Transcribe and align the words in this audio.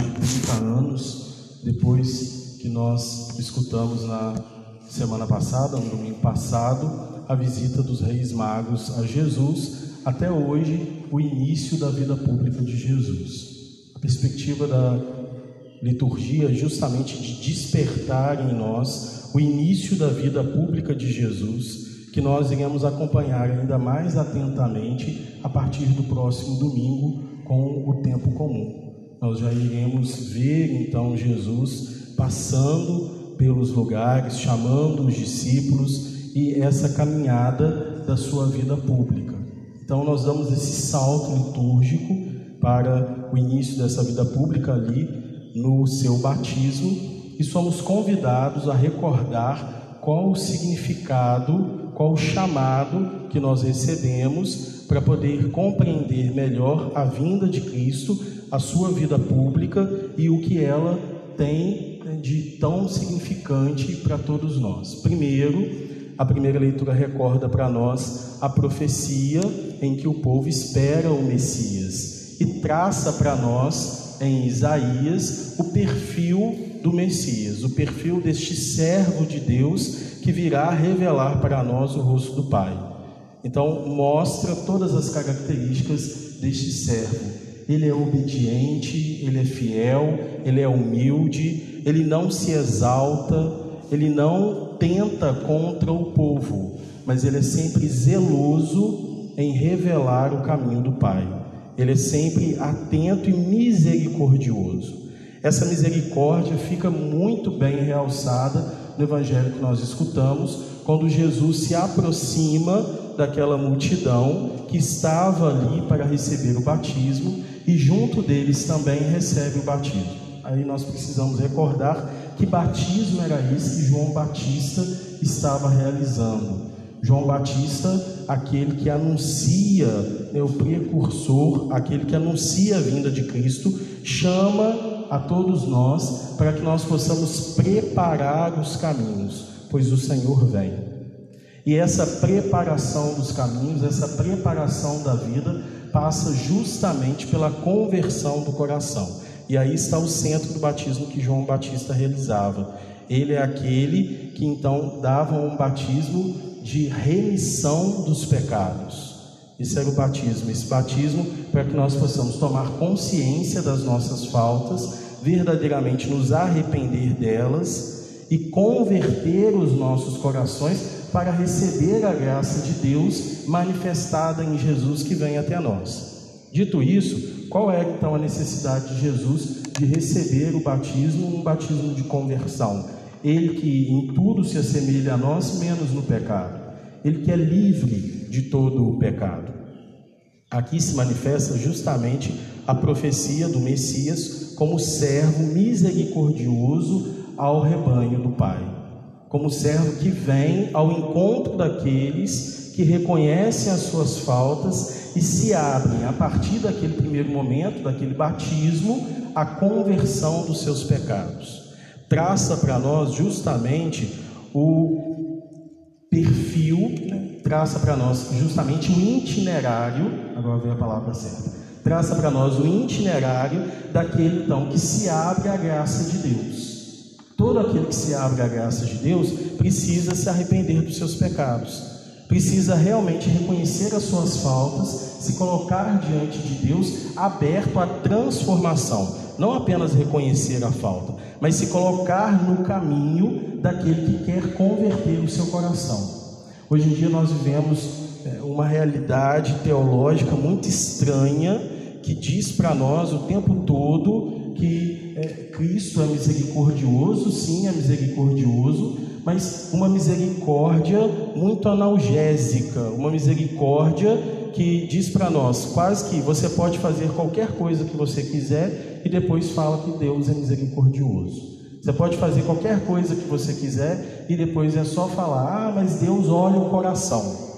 hoje 0.00 0.10
30 0.10 0.52
anos 0.64 1.60
depois 1.62 2.56
que 2.60 2.68
nós 2.68 3.38
escutamos 3.38 4.04
na 4.04 4.34
semana 4.88 5.26
passada, 5.26 5.76
no 5.76 5.90
domingo 5.90 6.18
passado, 6.20 7.24
a 7.28 7.34
visita 7.34 7.82
dos 7.82 8.00
Reis 8.00 8.32
Magos 8.32 8.98
a 8.98 9.06
Jesus, 9.06 10.00
até 10.04 10.30
hoje 10.30 11.04
o 11.10 11.20
início 11.20 11.78
da 11.78 11.90
vida 11.90 12.16
pública 12.16 12.62
de 12.62 12.76
Jesus. 12.76 13.90
A 13.94 13.98
perspectiva 13.98 14.66
da 14.66 14.98
liturgia 15.82 16.50
é 16.50 16.54
justamente 16.54 17.20
de 17.20 17.42
despertar 17.42 18.50
em 18.50 18.54
nós 18.54 19.30
o 19.34 19.38
início 19.40 19.96
da 19.96 20.08
vida 20.08 20.42
pública 20.42 20.94
de 20.94 21.12
Jesus, 21.12 22.08
que 22.12 22.20
nós 22.20 22.50
iremos 22.50 22.84
acompanhar 22.84 23.50
ainda 23.50 23.78
mais 23.78 24.16
atentamente 24.16 25.38
a 25.42 25.48
partir 25.48 25.86
do 25.86 26.02
próximo 26.04 26.58
domingo 26.58 27.22
com 27.44 27.88
o 27.88 28.02
tempo 28.02 28.32
comum. 28.32 28.89
Nós 29.20 29.38
já 29.38 29.52
iremos 29.52 30.28
ver 30.30 30.88
então 30.88 31.16
Jesus 31.16 32.14
passando 32.16 33.34
pelos 33.36 33.70
lugares, 33.70 34.38
chamando 34.38 35.06
os 35.06 35.14
discípulos 35.14 36.34
e 36.34 36.54
essa 36.54 36.90
caminhada 36.90 38.02
da 38.06 38.16
sua 38.16 38.46
vida 38.46 38.76
pública. 38.76 39.34
Então 39.82 40.04
nós 40.04 40.24
damos 40.24 40.50
esse 40.52 40.82
salto 40.82 41.32
litúrgico 41.36 42.14
para 42.60 43.28
o 43.32 43.36
início 43.36 43.76
dessa 43.76 44.02
vida 44.02 44.24
pública 44.24 44.72
ali 44.72 45.08
no 45.54 45.86
seu 45.86 46.18
batismo 46.18 47.34
e 47.38 47.44
somos 47.44 47.80
convidados 47.80 48.68
a 48.68 48.74
recordar 48.74 49.98
qual 50.00 50.30
o 50.30 50.36
significado, 50.36 51.90
qual 51.94 52.12
o 52.12 52.16
chamado 52.16 53.28
que 53.28 53.40
nós 53.40 53.62
recebemos 53.62 54.84
para 54.88 55.00
poder 55.00 55.50
compreender 55.50 56.34
melhor 56.34 56.92
a 56.94 57.04
vinda 57.04 57.48
de 57.48 57.60
Cristo, 57.60 58.18
a 58.50 58.58
sua 58.58 58.90
vida 58.90 59.18
pública 59.18 60.12
e 60.16 60.28
o 60.28 60.40
que 60.40 60.58
ela 60.58 60.98
tem 61.36 62.00
de 62.20 62.56
tão 62.60 62.88
significante 62.88 63.96
para 63.96 64.18
todos 64.18 64.60
nós. 64.60 64.96
Primeiro, 64.96 65.88
a 66.18 66.24
primeira 66.24 66.58
leitura 66.58 66.92
recorda 66.92 67.48
para 67.48 67.68
nós 67.68 68.36
a 68.40 68.48
profecia 68.48 69.40
em 69.80 69.96
que 69.96 70.06
o 70.06 70.14
povo 70.14 70.48
espera 70.48 71.10
o 71.10 71.22
Messias 71.22 72.38
e 72.40 72.60
traça 72.60 73.14
para 73.14 73.36
nós 73.36 74.20
em 74.20 74.46
Isaías 74.46 75.54
o 75.58 75.64
perfil 75.64 76.80
do 76.82 76.92
Messias, 76.92 77.64
o 77.64 77.70
perfil 77.70 78.20
deste 78.20 78.54
servo 78.54 79.24
de 79.24 79.40
Deus 79.40 80.10
que 80.22 80.32
virá 80.32 80.70
revelar 80.70 81.40
para 81.40 81.62
nós 81.64 81.96
o 81.96 82.00
rosto 82.00 82.34
do 82.34 82.44
Pai. 82.44 82.76
Então, 83.42 83.88
mostra 83.88 84.54
todas 84.54 84.94
as 84.94 85.08
características 85.08 86.38
deste 86.40 86.70
servo. 86.70 87.39
Ele 87.70 87.86
é 87.86 87.94
obediente, 87.94 89.20
ele 89.22 89.38
é 89.38 89.44
fiel, 89.44 90.18
ele 90.44 90.60
é 90.60 90.66
humilde, 90.66 91.80
ele 91.86 92.02
não 92.02 92.28
se 92.28 92.50
exalta, 92.50 93.52
ele 93.92 94.10
não 94.10 94.74
tenta 94.76 95.32
contra 95.32 95.92
o 95.92 96.06
povo, 96.06 96.80
mas 97.06 97.22
ele 97.22 97.38
é 97.38 97.42
sempre 97.42 97.86
zeloso 97.86 99.30
em 99.36 99.52
revelar 99.52 100.34
o 100.34 100.42
caminho 100.42 100.80
do 100.80 100.92
Pai. 100.94 101.24
Ele 101.78 101.92
é 101.92 101.96
sempre 101.96 102.56
atento 102.58 103.30
e 103.30 103.32
misericordioso. 103.32 105.08
Essa 105.40 105.64
misericórdia 105.64 106.56
fica 106.56 106.90
muito 106.90 107.52
bem 107.52 107.84
realçada 107.84 108.74
no 108.98 109.04
evangelho 109.04 109.52
que 109.52 109.60
nós 109.60 109.78
escutamos, 109.80 110.58
quando 110.84 111.08
Jesus 111.08 111.58
se 111.58 111.74
aproxima 111.76 112.84
daquela 113.16 113.56
multidão 113.56 114.66
que 114.66 114.78
estava 114.78 115.50
ali 115.50 115.82
para 115.82 116.04
receber 116.04 116.56
o 116.56 116.62
batismo 116.62 117.48
e 117.70 117.78
junto 117.78 118.20
deles 118.20 118.64
também 118.64 118.98
recebe 118.98 119.60
o 119.60 119.62
batismo. 119.62 120.16
Aí 120.42 120.64
nós 120.64 120.82
precisamos 120.82 121.38
recordar 121.38 122.10
que 122.36 122.44
batismo 122.44 123.22
era 123.22 123.40
esse 123.54 123.76
que 123.76 123.86
João 123.86 124.12
Batista 124.12 124.84
estava 125.22 125.68
realizando. 125.68 126.68
João 127.00 127.26
Batista, 127.28 128.24
aquele 128.26 128.74
que 128.74 128.90
anuncia, 128.90 129.86
é 130.34 130.42
o 130.42 130.48
precursor, 130.48 131.72
aquele 131.72 132.06
que 132.06 132.16
anuncia 132.16 132.76
a 132.76 132.80
vinda 132.80 133.08
de 133.08 133.22
Cristo, 133.24 133.78
chama 134.02 135.06
a 135.08 135.18
todos 135.20 135.62
nós 135.68 136.34
para 136.36 136.52
que 136.52 136.62
nós 136.62 136.84
possamos 136.84 137.54
preparar 137.54 138.58
os 138.58 138.74
caminhos, 138.76 139.44
pois 139.70 139.92
o 139.92 139.96
Senhor 139.96 140.44
vem. 140.46 140.72
E 141.64 141.76
essa 141.76 142.04
preparação 142.04 143.14
dos 143.14 143.30
caminhos, 143.30 143.84
essa 143.84 144.08
preparação 144.08 145.04
da 145.04 145.14
vida, 145.14 145.62
passa 145.92 146.32
justamente 146.34 147.26
pela 147.26 147.50
conversão 147.50 148.42
do 148.42 148.52
coração. 148.52 149.20
E 149.48 149.56
aí 149.56 149.74
está 149.74 149.98
o 149.98 150.08
centro 150.08 150.52
do 150.52 150.60
batismo 150.60 151.06
que 151.06 151.20
João 151.20 151.44
Batista 151.44 151.92
realizava. 151.92 152.76
Ele 153.08 153.32
é 153.32 153.42
aquele 153.42 154.32
que 154.34 154.44
então 154.44 155.00
dava 155.00 155.36
um 155.36 155.56
batismo 155.56 156.36
de 156.62 156.86
remissão 156.86 158.02
dos 158.02 158.24
pecados. 158.24 159.10
Esse 159.58 159.78
era 159.78 159.88
o 159.88 159.94
batismo. 159.94 160.50
Esse 160.50 160.66
batismo 160.66 161.26
para 161.50 161.64
que 161.64 161.74
nós 161.74 161.94
possamos 161.96 162.36
tomar 162.36 162.70
consciência 162.78 163.60
das 163.60 163.82
nossas 163.82 164.26
faltas, 164.26 165.00
verdadeiramente 165.22 166.08
nos 166.08 166.32
arrepender 166.32 167.14
delas 167.14 168.26
e 168.30 168.38
converter 168.38 169.54
os 169.56 169.72
nossos 169.72 170.16
corações 170.18 170.99
para 171.12 171.30
receber 171.30 172.04
a 172.04 172.12
graça 172.12 172.60
de 172.62 172.72
Deus 172.72 173.46
manifestada 173.46 174.44
em 174.44 174.58
Jesus 174.58 175.02
que 175.02 175.14
vem 175.14 175.38
até 175.38 175.58
nós. 175.58 176.46
Dito 176.52 176.82
isso, 176.82 177.48
qual 177.48 177.70
é 177.70 177.82
então 177.82 178.14
a 178.14 178.18
necessidade 178.18 178.94
de 178.94 179.00
Jesus 179.00 179.62
de 179.78 179.84
receber 179.84 180.54
o 180.54 180.60
batismo, 180.60 181.38
um 181.38 181.42
batismo 181.42 181.94
de 181.94 182.04
conversão? 182.04 182.88
Ele 183.22 183.54
que 183.54 183.90
em 183.90 184.14
tudo 184.14 184.44
se 184.44 184.58
assemelha 184.58 185.14
a 185.14 185.16
nós, 185.16 185.58
menos 185.58 185.90
no 185.90 186.02
pecado. 186.02 186.58
Ele 187.04 187.22
que 187.22 187.30
é 187.30 187.36
livre 187.36 188.26
de 188.30 188.42
todo 188.42 188.88
o 188.88 188.98
pecado. 188.98 189.52
Aqui 190.50 190.80
se 190.80 190.94
manifesta 190.94 191.56
justamente 191.56 192.34
a 192.66 192.74
profecia 192.74 193.48
do 193.48 193.60
Messias 193.60 194.54
como 194.56 194.78
servo 194.78 195.44
misericordioso 195.44 197.14
ao 197.36 197.62
rebanho 197.62 198.20
do 198.20 198.30
Pai, 198.30 198.58
como 199.30 199.48
servo 199.48 199.92
que 199.92 200.10
vem 200.10 200.70
ao 200.74 200.90
encontro 200.90 201.56
daqueles 201.56 202.72
que 202.74 202.82
reconhecem 202.82 203.72
as 203.72 203.82
suas 203.82 204.18
faltas 204.18 205.14
e 205.14 205.22
se 205.22 205.54
abrem 205.54 206.04
a 206.04 206.12
partir 206.12 206.58
daquele 206.58 206.94
primeiro 206.94 207.30
momento, 207.30 207.84
daquele 207.84 208.12
batismo, 208.12 209.06
a 209.32 209.46
conversão 209.46 210.44
dos 210.46 210.62
seus 210.62 210.82
pecados. 210.82 211.74
Traça 212.08 212.56
para 212.56 212.76
nós 212.80 213.12
justamente 213.12 214.20
o 214.52 215.44
perfil, 216.10 216.92
né? 217.08 217.36
traça 217.40 217.78
para 217.78 217.96
nós 217.96 218.30
justamente 218.36 218.90
o 218.90 219.00
itinerário, 219.00 220.10
agora 220.36 220.58
vem 220.58 220.72
a 220.72 220.76
palavra 220.76 221.14
certa, 221.14 221.56
traça 221.84 222.16
para 222.16 222.32
nós 222.32 222.58
o 222.58 222.66
itinerário 222.66 223.62
daquele 223.92 224.42
então 224.42 224.66
que 224.66 224.78
se 224.78 225.08
abre 225.08 225.48
à 225.48 225.56
graça 225.56 226.10
de 226.10 226.18
Deus. 226.18 226.59
Todo 227.40 227.58
aquele 227.58 227.86
que 227.86 227.94
se 227.94 228.12
abre 228.14 228.42
à 228.42 228.46
graça 228.46 228.84
de 228.84 228.96
Deus 228.96 229.30
precisa 229.56 230.14
se 230.14 230.28
arrepender 230.28 230.82
dos 230.82 230.98
seus 230.98 231.14
pecados 231.14 231.88
precisa 232.28 232.76
realmente 232.76 233.28
reconhecer 233.28 233.92
as 233.92 234.04
suas 234.04 234.36
faltas, 234.36 234.88
se 235.18 235.32
colocar 235.32 235.98
diante 235.98 236.38
de 236.38 236.64
Deus 236.64 237.16
aberto 237.16 237.76
à 237.80 237.86
transformação, 237.86 239.16
não 239.36 239.52
apenas 239.52 239.94
reconhecer 239.94 240.62
a 240.62 240.70
falta, 240.70 241.14
mas 241.40 241.56
se 241.56 241.66
colocar 241.66 242.30
no 242.48 242.62
caminho 242.62 243.58
daquele 243.60 244.18
que 244.18 244.24
quer 244.26 244.54
converter 244.54 245.18
o 245.18 245.28
seu 245.28 245.46
coração. 245.46 246.20
Hoje 246.70 246.88
em 246.88 246.94
dia 246.94 247.08
nós 247.08 247.32
vivemos 247.32 247.88
é, 248.24 248.42
uma 248.42 248.64
realidade 248.64 249.56
teológica 249.64 250.36
muito 250.36 250.68
estranha 250.68 251.60
que 252.00 252.14
diz 252.14 252.52
para 252.52 252.76
nós 252.76 253.12
o 253.12 253.20
tempo 253.20 253.64
todo 253.66 254.39
que 254.60 255.14
é, 255.16 255.26
Cristo 255.52 256.02
é 256.02 256.06
misericordioso, 256.06 257.32
sim, 257.32 257.66
é 257.66 257.72
misericordioso, 257.72 258.98
mas 259.24 259.70
uma 259.72 259.88
misericórdia 259.88 261.00
muito 261.34 261.68
analgésica, 261.68 262.80
uma 262.90 263.10
misericórdia 263.10 264.16
que 264.52 264.86
diz 264.86 265.08
para 265.08 265.30
nós 265.30 265.66
quase 265.66 266.10
que 266.10 266.20
você 266.20 266.48
pode 266.50 266.78
fazer 266.78 267.08
qualquer 267.10 267.52
coisa 267.52 267.84
que 267.84 267.96
você 267.96 268.22
quiser 268.22 269.02
e 269.04 269.08
depois 269.08 269.50
fala 269.50 269.78
que 269.78 269.98
Deus 269.98 270.28
é 270.28 270.34
misericordioso. 270.34 271.58
Você 271.80 271.92
pode 271.94 272.18
fazer 272.18 272.42
qualquer 272.42 272.84
coisa 272.84 273.14
que 273.14 273.26
você 273.26 273.54
quiser 273.54 274.26
e 274.28 274.36
depois 274.36 274.76
é 274.76 274.84
só 274.84 275.08
falar: 275.08 275.68
ah, 275.68 275.72
mas 275.74 276.00
Deus 276.00 276.28
olha 276.28 276.58
o 276.58 276.68
coração. 276.68 277.48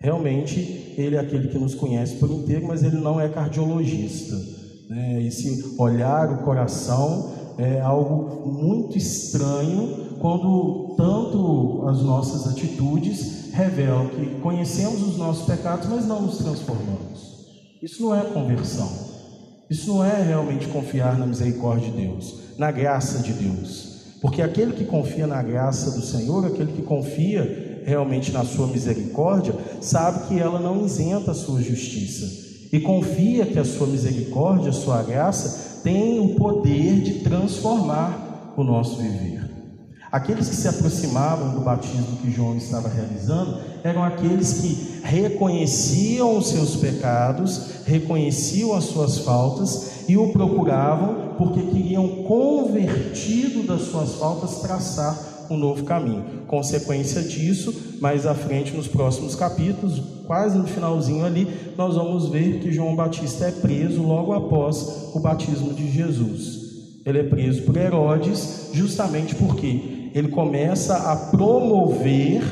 Realmente, 0.00 0.94
Ele 0.96 1.14
é 1.14 1.20
aquele 1.20 1.48
que 1.48 1.58
nos 1.58 1.74
conhece 1.74 2.16
por 2.16 2.30
inteiro, 2.30 2.66
mas 2.66 2.82
Ele 2.82 2.96
não 2.96 3.20
é 3.20 3.28
cardiologista. 3.28 4.57
Né? 4.88 5.22
Esse 5.22 5.74
olhar 5.78 6.32
o 6.32 6.38
coração 6.38 7.32
é 7.58 7.80
algo 7.80 8.48
muito 8.48 8.96
estranho 8.96 10.16
quando 10.20 10.94
tanto 10.96 11.86
as 11.88 12.02
nossas 12.02 12.46
atitudes 12.46 13.52
revelam 13.52 14.08
que 14.08 14.40
conhecemos 14.40 15.02
os 15.02 15.16
nossos 15.16 15.44
pecados, 15.46 15.88
mas 15.88 16.06
não 16.06 16.22
nos 16.22 16.38
transformamos. 16.38 17.46
Isso 17.82 18.02
não 18.02 18.14
é 18.14 18.22
conversão. 18.22 18.88
Isso 19.68 19.88
não 19.88 20.04
é 20.04 20.22
realmente 20.22 20.66
confiar 20.68 21.18
na 21.18 21.26
misericórdia 21.26 21.90
de 21.90 21.96
Deus, 21.96 22.40
na 22.56 22.70
graça 22.70 23.18
de 23.18 23.32
Deus. 23.32 24.16
Porque 24.20 24.42
aquele 24.42 24.72
que 24.72 24.84
confia 24.84 25.26
na 25.26 25.42
graça 25.42 25.90
do 25.92 26.02
Senhor, 26.02 26.46
aquele 26.46 26.72
que 26.72 26.82
confia 26.82 27.82
realmente 27.84 28.32
na 28.32 28.44
sua 28.44 28.66
misericórdia, 28.66 29.54
sabe 29.80 30.26
que 30.28 30.40
ela 30.40 30.58
não 30.58 30.84
isenta 30.84 31.32
a 31.32 31.34
sua 31.34 31.60
justiça. 31.62 32.47
E 32.72 32.80
confia 32.80 33.46
que 33.46 33.58
a 33.58 33.64
sua 33.64 33.86
misericórdia, 33.86 34.70
a 34.70 34.72
sua 34.72 35.02
graça, 35.02 35.80
tem 35.82 36.20
o 36.20 36.34
poder 36.34 37.00
de 37.00 37.20
transformar 37.20 38.54
o 38.56 38.64
nosso 38.64 38.96
viver. 38.96 39.48
Aqueles 40.10 40.48
que 40.48 40.56
se 40.56 40.66
aproximavam 40.66 41.54
do 41.54 41.60
batismo 41.60 42.16
que 42.22 42.30
João 42.30 42.56
estava 42.56 42.88
realizando 42.88 43.58
eram 43.84 44.02
aqueles 44.02 44.54
que 44.54 45.00
reconheciam 45.02 46.38
os 46.38 46.48
seus 46.48 46.76
pecados, 46.76 47.84
reconheciam 47.84 48.74
as 48.74 48.84
suas 48.84 49.18
faltas 49.18 50.08
e 50.08 50.16
o 50.16 50.32
procuravam 50.32 51.34
porque 51.36 51.60
queriam, 51.60 52.24
convertido 52.24 53.62
das 53.64 53.82
suas 53.82 54.14
faltas, 54.14 54.60
traçar 54.60 55.37
um 55.50 55.56
novo 55.56 55.84
caminho. 55.84 56.24
Consequência 56.46 57.22
disso, 57.22 57.74
mais 58.00 58.26
à 58.26 58.34
frente, 58.34 58.76
nos 58.76 58.88
próximos 58.88 59.34
capítulos, 59.34 60.02
quase 60.26 60.58
no 60.58 60.66
finalzinho 60.66 61.24
ali, 61.24 61.48
nós 61.76 61.94
vamos 61.94 62.28
ver 62.28 62.60
que 62.60 62.72
João 62.72 62.94
Batista 62.94 63.46
é 63.46 63.50
preso 63.50 64.02
logo 64.02 64.32
após 64.32 65.10
o 65.14 65.20
batismo 65.20 65.72
de 65.72 65.90
Jesus. 65.90 66.68
Ele 67.04 67.20
é 67.20 67.22
preso 67.22 67.62
por 67.62 67.76
Herodes, 67.76 68.70
justamente 68.72 69.34
porque 69.34 70.10
ele 70.14 70.28
começa 70.28 70.96
a 70.96 71.16
promover 71.16 72.42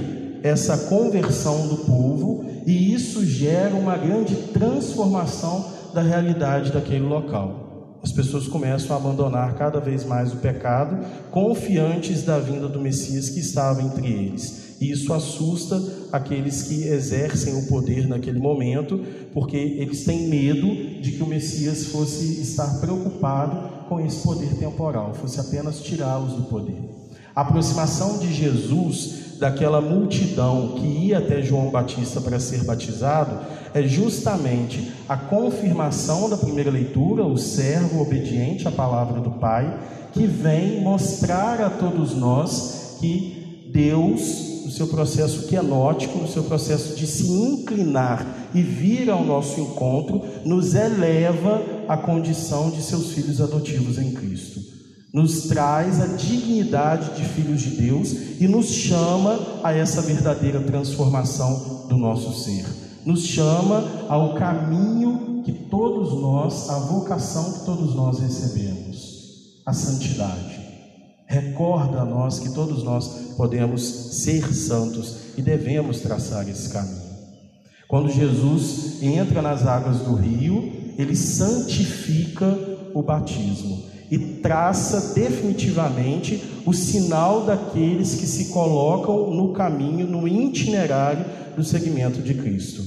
essa 0.43 0.77
conversão 0.89 1.67
do 1.69 1.79
povo 1.79 2.45
e 2.67 2.95
isso 2.95 3.25
gera 3.25 3.75
uma 3.75 3.97
grande 3.97 4.35
transformação 4.53 5.67
da 5.93 6.03
realidade 6.03 6.73
daquele 6.73 7.05
local. 7.05 7.66
As 8.03 8.13
pessoas 8.13 8.47
começam 8.47 8.95
a 8.95 8.99
abandonar 8.99 9.55
cada 9.55 9.81
vez 9.81 10.05
mais 10.05 10.33
o 10.33 10.37
pecado, 10.37 11.05
confiantes 11.31 12.23
da 12.23 12.39
vinda 12.39 12.69
do 12.69 12.81
Messias 12.81 13.31
que 13.31 13.41
estava 13.41 13.83
entre 13.83 14.07
eles. 14.07 14.77
E 14.81 14.91
isso 14.91 15.13
assusta 15.13 15.83
aqueles 16.13 16.63
que 16.63 16.85
exercem 16.85 17.55
o 17.55 17.67
poder 17.67 18.07
naquele 18.07 18.39
momento, 18.39 19.03
porque 19.33 19.57
eles 19.57 20.05
têm 20.05 20.29
medo 20.29 20.67
de 21.01 21.13
que 21.13 21.23
o 21.23 21.27
Messias 21.27 21.87
fosse 21.87 22.41
estar 22.41 22.81
preocupado 22.81 23.87
com 23.89 24.01
esse 24.01 24.23
poder 24.23 24.55
temporal, 24.57 25.15
fosse 25.15 25.41
apenas 25.41 25.81
tirá-los 25.81 26.35
do 26.35 26.43
poder. 26.45 27.06
A 27.37 27.43
aproximação 27.43 28.17
de 28.17 28.33
Jesus 28.33 29.37
daquela 29.39 29.79
multidão 29.79 30.69
que 30.69 30.87
ia 30.87 31.19
até 31.19 31.43
João 31.43 31.69
Batista 31.69 32.19
para 32.19 32.41
ser 32.41 32.65
batizado 32.65 33.41
é 33.75 33.83
justamente 33.83 34.91
a 35.07 35.19
confirmação 35.19 36.31
da 36.31 36.39
primeira 36.39 36.71
leitura, 36.71 37.27
o 37.27 37.37
servo 37.37 38.01
obediente 38.01 38.67
à 38.67 38.71
palavra 38.71 39.21
do 39.21 39.33
Pai, 39.33 39.79
que 40.15 40.27
vem 40.27 40.81
mostrar 40.81 41.61
a 41.61 41.69
todos 41.69 42.15
nós 42.15 42.97
que 43.01 43.69
Deus, 43.71 44.63
no 44.65 44.71
seu 44.71 44.87
processo 44.87 45.47
quenótico, 45.47 46.19
no 46.19 46.29
seu 46.29 46.45
processo 46.45 46.97
de 46.97 47.07
se 47.07 47.31
inclinar 47.31 48.49
e 48.55 48.63
vir 48.63 49.11
ao 49.11 49.23
nosso 49.23 49.61
encontro, 49.61 50.23
nos 50.43 50.75
eleva 50.75 51.61
à 51.87 51.99
condição 51.99 52.71
de 52.71 52.81
seus 52.81 53.13
filhos 53.13 53.43
adotivos 53.43 53.99
em 53.99 54.13
Cristo 54.13 54.66
nos 55.17 55.45
traz 55.45 55.99
a 56.03 56.09
dignidade 56.09 57.17
de 57.17 57.27
filhos 57.27 57.63
de 57.63 57.71
Deus 57.71 58.13
e 58.39 58.47
nos 58.47 58.67
chama 58.67 59.63
a 59.65 59.73
essa 59.73 60.03
verdadeira 60.03 60.61
transformação 60.61 61.87
do 61.89 61.97
nosso 61.97 62.45
ser. 62.45 62.67
Nos 63.03 63.25
chama 63.25 63.83
ao 64.11 64.35
caminho 64.35 65.41
que 65.43 65.53
todos 65.55 66.21
nós, 66.21 66.69
a 66.69 66.81
vocação 66.81 67.51
que 67.51 67.65
todos 67.65 67.95
nós 67.95 68.19
recebemos, 68.19 69.63
a 69.65 69.73
santidade. 69.73 70.61
Recorda 71.25 72.03
a 72.03 72.05
nós 72.05 72.39
que 72.39 72.51
todos 72.51 72.83
nós 72.83 73.33
podemos 73.39 73.83
ser 74.21 74.53
santos 74.53 75.17
e 75.35 75.41
devemos 75.41 76.01
traçar 76.01 76.47
esse 76.47 76.69
caminho. 76.69 77.07
Quando 77.89 78.13
Jesus 78.13 79.03
entra 79.03 79.41
nas 79.41 79.67
águas 79.67 79.97
do 80.01 80.15
rio, 80.15 80.75
ele 80.99 81.17
santifica 81.17 82.55
o 82.93 83.03
batismo 83.03 83.96
e 84.11 84.19
traça 84.19 85.15
definitivamente 85.15 86.43
o 86.65 86.73
sinal 86.73 87.45
daqueles 87.45 88.15
que 88.15 88.27
se 88.27 88.47
colocam 88.47 89.31
no 89.31 89.53
caminho, 89.53 90.07
no 90.07 90.27
itinerário 90.27 91.25
do 91.57 91.65
seguimento 91.65 92.21
de 92.21 92.35
Cristo. 92.35 92.83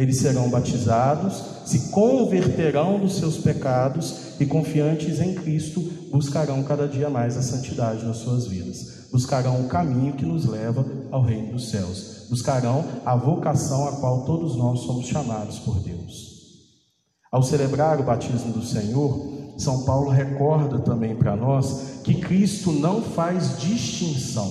Eles 0.00 0.16
serão 0.16 0.48
batizados, 0.48 1.44
se 1.66 1.90
converterão 1.90 2.98
dos 2.98 3.16
seus 3.16 3.36
pecados 3.36 4.40
e, 4.40 4.46
confiantes 4.46 5.20
em 5.20 5.34
Cristo, 5.34 5.80
buscarão 6.10 6.62
cada 6.62 6.88
dia 6.88 7.10
mais 7.10 7.36
a 7.36 7.42
santidade 7.42 8.06
nas 8.06 8.16
suas 8.16 8.46
vidas. 8.46 9.08
Buscarão 9.12 9.60
o 9.60 9.68
caminho 9.68 10.14
que 10.14 10.24
nos 10.24 10.46
leva 10.46 10.86
ao 11.10 11.22
reino 11.22 11.52
dos 11.52 11.68
céus. 11.68 12.26
Buscarão 12.30 12.82
a 13.04 13.14
vocação 13.14 13.88
a 13.88 13.92
qual 13.96 14.24
todos 14.24 14.56
nós 14.56 14.80
somos 14.80 15.06
chamados 15.06 15.58
por 15.58 15.78
Deus. 15.80 16.30
Ao 17.30 17.42
celebrar 17.42 18.00
o 18.00 18.04
batismo 18.04 18.52
do 18.52 18.64
Senhor, 18.64 19.29
são 19.60 19.82
Paulo 19.82 20.10
recorda 20.10 20.78
também 20.78 21.14
para 21.14 21.36
nós 21.36 22.00
que 22.02 22.14
Cristo 22.14 22.72
não 22.72 23.02
faz 23.02 23.58
distinção. 23.58 24.50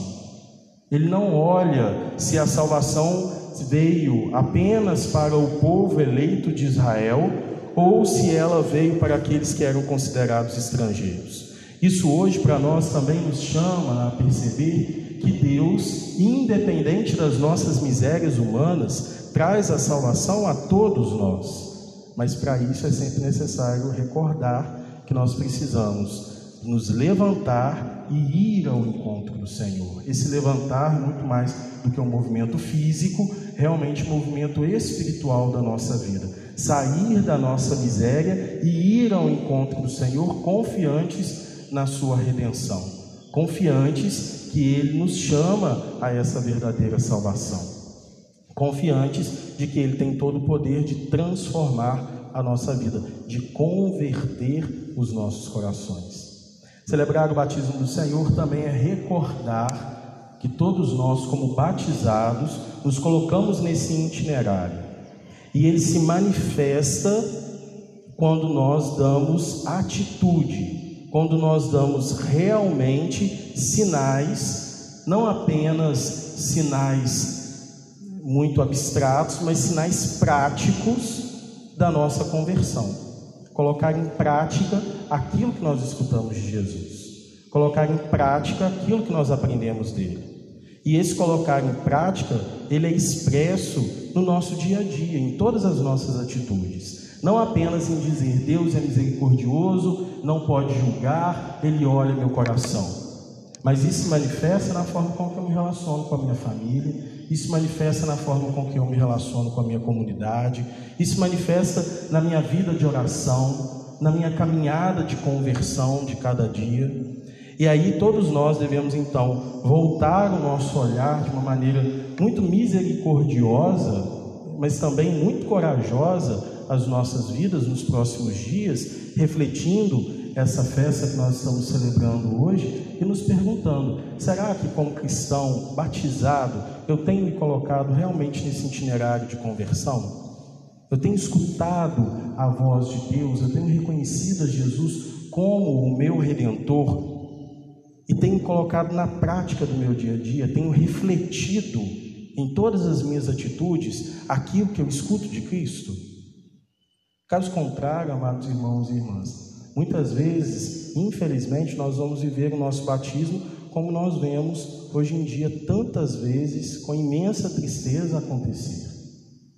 Ele 0.91 1.09
não 1.09 1.33
olha 1.35 2.13
se 2.17 2.37
a 2.37 2.45
salvação 2.45 3.31
veio 3.67 4.35
apenas 4.35 5.07
para 5.07 5.35
o 5.35 5.59
povo 5.59 5.99
eleito 5.99 6.51
de 6.51 6.65
Israel 6.65 7.31
ou 7.75 8.05
se 8.05 8.35
ela 8.35 8.61
veio 8.61 8.97
para 8.97 9.15
aqueles 9.15 9.53
que 9.53 9.63
eram 9.63 9.83
considerados 9.83 10.57
estrangeiros. 10.57 11.49
Isso 11.81 12.11
hoje 12.11 12.39
para 12.39 12.59
nós 12.59 12.91
também 12.91 13.19
nos 13.19 13.39
chama 13.39 14.07
a 14.07 14.11
perceber 14.11 15.19
que 15.21 15.31
Deus, 15.31 16.19
independente 16.19 17.15
das 17.15 17.37
nossas 17.37 17.81
misérias 17.81 18.37
humanas, 18.37 19.29
traz 19.33 19.71
a 19.71 19.79
salvação 19.79 20.45
a 20.45 20.53
todos 20.53 21.13
nós. 21.13 21.69
Mas 22.15 22.35
para 22.35 22.57
isso 22.57 22.85
é 22.85 22.91
sempre 22.91 23.21
necessário 23.21 23.91
recordar 23.91 24.88
que 25.09 25.13
nós 25.15 25.33
precisamos 25.33 26.61
nos 26.61 26.89
levantar 26.89 28.05
e 28.11 28.59
ir 28.59 28.67
ao 28.67 28.85
encontro 28.85 29.33
do 29.39 29.47
Senhor. 29.47 30.03
Esse 30.05 30.29
levantar, 30.29 31.01
muito 31.01 31.25
mais 31.25 31.51
do 31.83 31.89
que 31.89 31.99
um 31.99 32.05
movimento 32.05 32.59
físico, 32.59 33.27
realmente 33.55 34.03
um 34.03 34.19
movimento 34.19 34.63
espiritual 34.63 35.51
da 35.51 35.63
nossa 35.63 35.97
vida. 35.97 36.29
Sair 36.55 37.23
da 37.23 37.39
nossa 37.39 37.77
miséria 37.77 38.59
e 38.61 39.03
ir 39.03 39.11
ao 39.11 39.27
encontro 39.27 39.81
do 39.81 39.89
Senhor 39.89 40.43
confiantes 40.43 41.71
na 41.71 41.87
sua 41.87 42.15
redenção, 42.15 42.79
confiantes 43.31 44.49
que 44.51 44.61
Ele 44.61 44.99
nos 44.99 45.15
chama 45.15 45.97
a 45.99 46.11
essa 46.11 46.39
verdadeira 46.39 46.99
salvação, 46.99 47.61
confiantes 48.53 49.57
de 49.57 49.65
que 49.65 49.79
Ele 49.79 49.97
tem 49.97 50.17
todo 50.17 50.37
o 50.37 50.45
poder 50.45 50.83
de 50.83 51.07
transformar 51.07 52.18
a 52.33 52.43
nossa 52.43 52.75
vida, 52.75 53.01
de 53.27 53.41
converter 53.41 54.93
os 54.95 55.11
nossos 55.11 55.47
corações. 55.49 56.59
Celebrar 56.85 57.31
o 57.31 57.35
batismo 57.35 57.77
do 57.77 57.87
Senhor 57.87 58.31
também 58.31 58.63
é 58.63 58.71
recordar 58.71 60.37
que 60.39 60.47
todos 60.47 60.93
nós, 60.93 61.25
como 61.27 61.53
batizados, 61.53 62.51
nos 62.83 62.97
colocamos 62.97 63.59
nesse 63.59 63.93
itinerário. 63.93 64.79
E 65.53 65.65
ele 65.65 65.79
se 65.79 65.99
manifesta 65.99 67.11
quando 68.15 68.49
nós 68.49 68.97
damos 68.97 69.65
atitude, 69.67 71.07
quando 71.11 71.37
nós 71.37 71.71
damos 71.71 72.19
realmente 72.19 73.57
sinais, 73.57 75.03
não 75.05 75.27
apenas 75.27 75.97
sinais 75.97 77.39
muito 78.23 78.61
abstratos, 78.61 79.39
mas 79.41 79.57
sinais 79.57 80.17
práticos 80.19 81.28
da 81.79 81.89
nossa 81.89 82.25
conversão. 82.25 82.93
Colocar 83.53 83.97
em 83.97 84.05
prática 84.09 84.81
aquilo 85.09 85.53
que 85.53 85.63
nós 85.63 85.81
escutamos 85.81 86.35
de 86.35 86.51
Jesus. 86.51 87.47
Colocar 87.49 87.89
em 87.89 87.97
prática 88.09 88.67
aquilo 88.67 89.03
que 89.03 89.13
nós 89.13 89.31
aprendemos 89.31 89.93
dele. 89.93 90.21
E 90.85 90.97
esse 90.97 91.15
colocar 91.15 91.63
em 91.63 91.73
prática, 91.75 92.35
ele 92.69 92.85
é 92.85 92.91
expresso 92.91 94.11
no 94.13 94.21
nosso 94.21 94.55
dia 94.55 94.79
a 94.79 94.83
dia, 94.83 95.17
em 95.17 95.37
todas 95.37 95.63
as 95.63 95.77
nossas 95.77 96.19
atitudes. 96.19 97.21
Não 97.23 97.37
apenas 97.37 97.89
em 97.89 97.99
dizer 97.99 98.39
Deus 98.39 98.75
é 98.75 98.81
misericordioso, 98.81 100.05
não 100.21 100.45
pode 100.45 100.77
julgar, 100.77 101.61
ele 101.63 101.85
olha 101.85 102.13
meu 102.13 102.29
coração. 102.29 103.07
Mas 103.63 103.85
isso 103.85 104.03
se 104.03 104.09
manifesta 104.09 104.73
na 104.73 104.83
forma 104.83 105.11
como 105.11 105.35
eu 105.37 105.43
me 105.43 105.53
relaciono 105.53 106.05
com 106.05 106.15
a 106.15 106.17
minha 106.17 106.35
família, 106.35 107.18
isso 107.29 107.51
manifesta 107.51 108.05
na 108.05 108.17
forma 108.17 108.51
com 108.51 108.65
que 108.71 108.77
eu 108.77 108.85
me 108.85 108.95
relaciono 108.95 109.51
com 109.51 109.61
a 109.61 109.63
minha 109.63 109.79
comunidade, 109.79 110.65
isso 110.99 111.19
manifesta 111.19 112.09
na 112.09 112.19
minha 112.19 112.41
vida 112.41 112.73
de 112.73 112.85
oração, 112.85 113.97
na 114.01 114.11
minha 114.11 114.31
caminhada 114.31 115.03
de 115.03 115.15
conversão 115.17 116.05
de 116.05 116.15
cada 116.15 116.47
dia. 116.47 116.89
E 117.59 117.67
aí 117.67 117.97
todos 117.99 118.29
nós 118.29 118.57
devemos 118.57 118.95
então 118.95 119.61
voltar 119.63 120.31
o 120.33 120.41
nosso 120.41 120.79
olhar 120.79 121.23
de 121.23 121.29
uma 121.29 121.41
maneira 121.41 121.83
muito 122.19 122.41
misericordiosa, 122.41 124.19
mas 124.57 124.79
também 124.79 125.11
muito 125.23 125.45
corajosa 125.45 126.65
as 126.69 126.87
nossas 126.87 127.29
vidas 127.31 127.67
nos 127.67 127.83
próximos 127.83 128.35
dias, 128.35 129.13
refletindo 129.15 130.19
essa 130.35 130.63
festa 130.63 131.07
que 131.07 131.17
nós 131.17 131.35
estamos 131.35 131.67
celebrando 131.67 132.41
hoje 132.41 132.97
e 132.99 133.05
nos 133.05 133.21
perguntando: 133.21 133.99
será 134.17 134.53
que, 134.55 134.67
como 134.69 134.91
cristão 134.91 135.73
batizado, 135.75 136.78
eu 136.91 137.05
tenho 137.05 137.25
me 137.25 137.31
colocado 137.33 137.93
realmente 137.93 138.43
nesse 138.43 138.67
itinerário 138.67 139.27
de 139.27 139.35
conversão? 139.37 140.29
Eu 140.91 140.97
tenho 140.97 141.15
escutado 141.15 142.33
a 142.35 142.47
voz 142.49 142.89
de 142.89 143.17
Deus, 143.17 143.41
eu 143.41 143.51
tenho 143.51 143.67
reconhecido 143.67 144.43
a 144.43 144.47
Jesus 144.47 145.29
como 145.29 145.83
o 145.83 145.97
meu 145.97 146.17
redentor 146.17 147.19
e 148.07 148.15
tenho 148.15 148.39
colocado 148.39 148.91
na 148.91 149.07
prática 149.07 149.67
do 149.67 149.77
meu 149.77 149.93
dia 149.93 150.15
a 150.15 150.17
dia, 150.17 150.51
tenho 150.51 150.71
refletido 150.71 151.79
em 151.79 152.53
todas 152.55 152.85
as 152.85 153.03
minhas 153.03 153.29
atitudes 153.29 154.27
aquilo 154.27 154.69
que 154.69 154.81
eu 154.81 154.87
escuto 154.87 155.27
de 155.27 155.41
Cristo? 155.41 155.93
Caso 157.27 157.51
contrário, 157.51 158.11
amados 158.11 158.47
irmãos 158.47 158.89
e 158.89 158.93
irmãs, 158.93 159.71
muitas 159.75 160.13
vezes, 160.13 160.95
infelizmente, 160.95 161.75
nós 161.75 161.97
vamos 161.97 162.21
viver 162.21 162.51
o 162.51 162.57
nosso 162.57 162.83
batismo 162.85 163.58
como 163.71 163.91
nós 163.91 164.19
vemos 164.19 164.93
hoje 164.93 165.15
em 165.15 165.23
dia 165.23 165.49
tantas 165.65 166.15
vezes 166.15 166.77
com 166.77 166.93
imensa 166.93 167.49
tristeza 167.49 168.17
acontecer, 168.17 168.87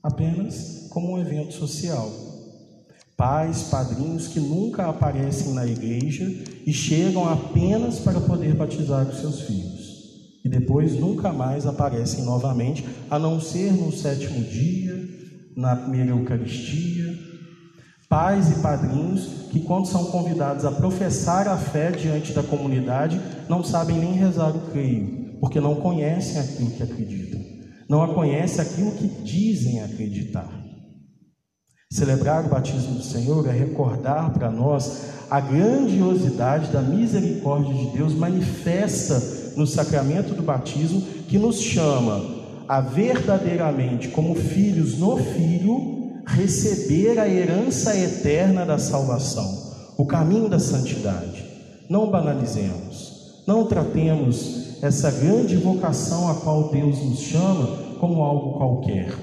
apenas 0.03 0.87
como 0.89 1.13
um 1.13 1.19
evento 1.19 1.53
social 1.53 2.31
pais, 3.21 3.67
padrinhos 3.69 4.27
que 4.27 4.39
nunca 4.39 4.89
aparecem 4.89 5.53
na 5.53 5.63
igreja 5.63 6.27
e 6.65 6.73
chegam 6.73 7.29
apenas 7.29 7.99
para 7.99 8.19
poder 8.19 8.55
batizar 8.55 9.07
os 9.07 9.19
seus 9.19 9.41
filhos. 9.41 10.39
E 10.43 10.49
depois 10.49 10.99
nunca 10.99 11.31
mais 11.31 11.67
aparecem 11.67 12.25
novamente, 12.25 12.83
a 13.11 13.19
não 13.19 13.39
ser 13.39 13.73
no 13.73 13.91
sétimo 13.91 14.43
dia, 14.43 15.07
na 15.55 15.75
primeira 15.75 16.09
Eucaristia. 16.09 17.15
Pais 18.09 18.49
e 18.49 18.59
padrinhos 18.59 19.29
que, 19.51 19.59
quando 19.59 19.85
são 19.85 20.05
convidados 20.05 20.65
a 20.65 20.71
professar 20.71 21.47
a 21.47 21.57
fé 21.57 21.91
diante 21.91 22.33
da 22.33 22.41
comunidade, 22.41 23.21
não 23.51 23.65
sabem 23.65 23.97
nem 23.97 24.13
rezar 24.13 24.55
o 24.55 24.71
creio, 24.71 25.35
porque 25.41 25.59
não 25.59 25.75
conhecem 25.75 26.39
aquilo 26.39 26.71
que 26.71 26.83
acreditam, 26.83 27.41
não 27.89 28.13
conhecem 28.13 28.61
aquilo 28.61 28.91
que 28.93 29.09
dizem 29.25 29.83
acreditar. 29.83 30.49
Celebrar 31.91 32.45
o 32.45 32.49
batismo 32.49 32.95
do 32.95 33.03
Senhor 33.03 33.45
é 33.45 33.51
recordar 33.51 34.31
para 34.31 34.49
nós 34.49 35.09
a 35.29 35.41
grandiosidade 35.41 36.71
da 36.71 36.81
misericórdia 36.81 37.73
de 37.73 37.87
Deus 37.97 38.13
manifesta 38.13 39.21
no 39.57 39.67
sacramento 39.67 40.33
do 40.33 40.41
batismo, 40.41 41.01
que 41.27 41.37
nos 41.37 41.59
chama 41.59 42.23
a 42.69 42.79
verdadeiramente, 42.79 44.07
como 44.07 44.33
filhos 44.33 44.97
no 44.97 45.17
Filho, 45.17 46.21
receber 46.25 47.19
a 47.19 47.27
herança 47.27 47.93
eterna 47.97 48.65
da 48.65 48.77
salvação, 48.77 49.93
o 49.97 50.05
caminho 50.05 50.47
da 50.47 50.57
santidade. 50.57 51.43
Não 51.89 52.09
banalizemos, 52.09 53.10
não 53.51 53.65
tratemos 53.65 54.77
essa 54.81 55.11
grande 55.11 55.57
vocação 55.57 56.31
a 56.31 56.35
qual 56.35 56.69
Deus 56.69 57.03
nos 57.03 57.19
chama 57.19 57.67
como 57.99 58.23
algo 58.23 58.57
qualquer, 58.57 59.13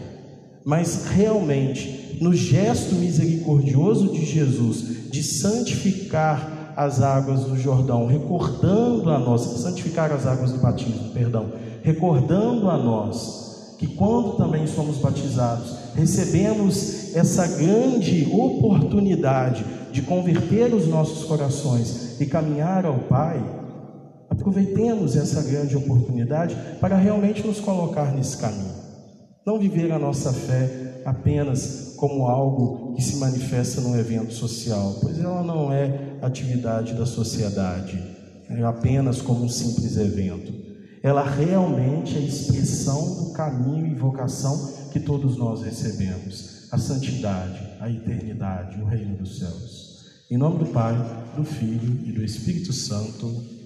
mas 0.67 1.07
realmente 1.07 2.19
no 2.21 2.35
gesto 2.35 2.95
misericordioso 2.97 4.13
de 4.13 4.27
Jesus 4.27 5.11
de 5.11 5.23
santificar 5.23 6.75
as 6.77 7.01
águas 7.01 7.45
do 7.45 7.57
Jordão, 7.57 8.07
recordando 8.07 9.09
a 9.09 9.19
nós, 9.19 9.41
santificar 9.63 10.13
as 10.13 10.27
águas 10.27 10.53
do 10.53 10.59
batismo, 10.59 11.09
perdão, 11.15 11.47
recordando 11.83 12.69
a 12.69 12.77
nós 12.77 13.77
que 13.79 13.87
quando 13.87 14.37
também 14.37 14.67
somos 14.67 14.99
batizados, 14.99 15.75
recebemos 15.95 17.17
essa 17.17 17.47
grande 17.47 18.29
oportunidade 18.31 19.65
de 19.91 20.03
converter 20.03 20.75
os 20.75 20.87
nossos 20.87 21.25
corações 21.25 22.21
e 22.21 22.27
caminhar 22.27 22.85
ao 22.85 22.99
Pai, 22.99 23.43
aproveitemos 24.39 25.17
essa 25.17 25.43
grande 25.43 25.77
oportunidade 25.77 26.57
para 26.81 26.97
realmente 26.97 27.45
nos 27.45 27.59
colocar 27.59 28.15
nesse 28.15 28.37
caminho. 28.37 28.79
Não 29.45 29.59
viver 29.59 29.91
a 29.91 29.99
nossa 29.99 30.33
fé 30.33 31.03
apenas 31.05 31.95
como 31.97 32.27
algo 32.27 32.95
que 32.95 33.03
se 33.03 33.17
manifesta 33.17 33.81
num 33.81 33.99
evento 33.99 34.33
social, 34.33 34.97
pois 35.03 35.19
ela 35.19 35.43
não 35.43 35.73
é 35.73 36.17
atividade 36.23 36.95
da 36.95 37.05
sociedade, 37.05 38.01
é 38.49 38.63
apenas 38.63 39.21
como 39.21 39.45
um 39.45 39.49
simples 39.49 39.97
evento. 39.97 40.53
Ela 41.03 41.29
realmente 41.29 42.17
é 42.17 42.19
a 42.19 42.23
expressão 42.23 43.25
do 43.25 43.33
caminho 43.33 43.87
e 43.87 43.95
vocação 43.95 44.75
que 44.93 45.01
todos 45.01 45.37
nós 45.37 45.63
recebemos, 45.63 46.69
a 46.71 46.79
santidade, 46.79 47.61
a 47.81 47.91
eternidade, 47.91 48.81
o 48.81 48.85
reino 48.85 49.17
dos 49.17 49.39
céus. 49.39 49.89
Em 50.31 50.37
nome 50.37 50.59
do 50.59 50.67
Pai, 50.67 50.95
do 51.37 51.45
Filho 51.45 52.01
e 52.05 52.13
do 52.13 52.23
Espírito 52.23 52.73
Santo. 52.73 53.58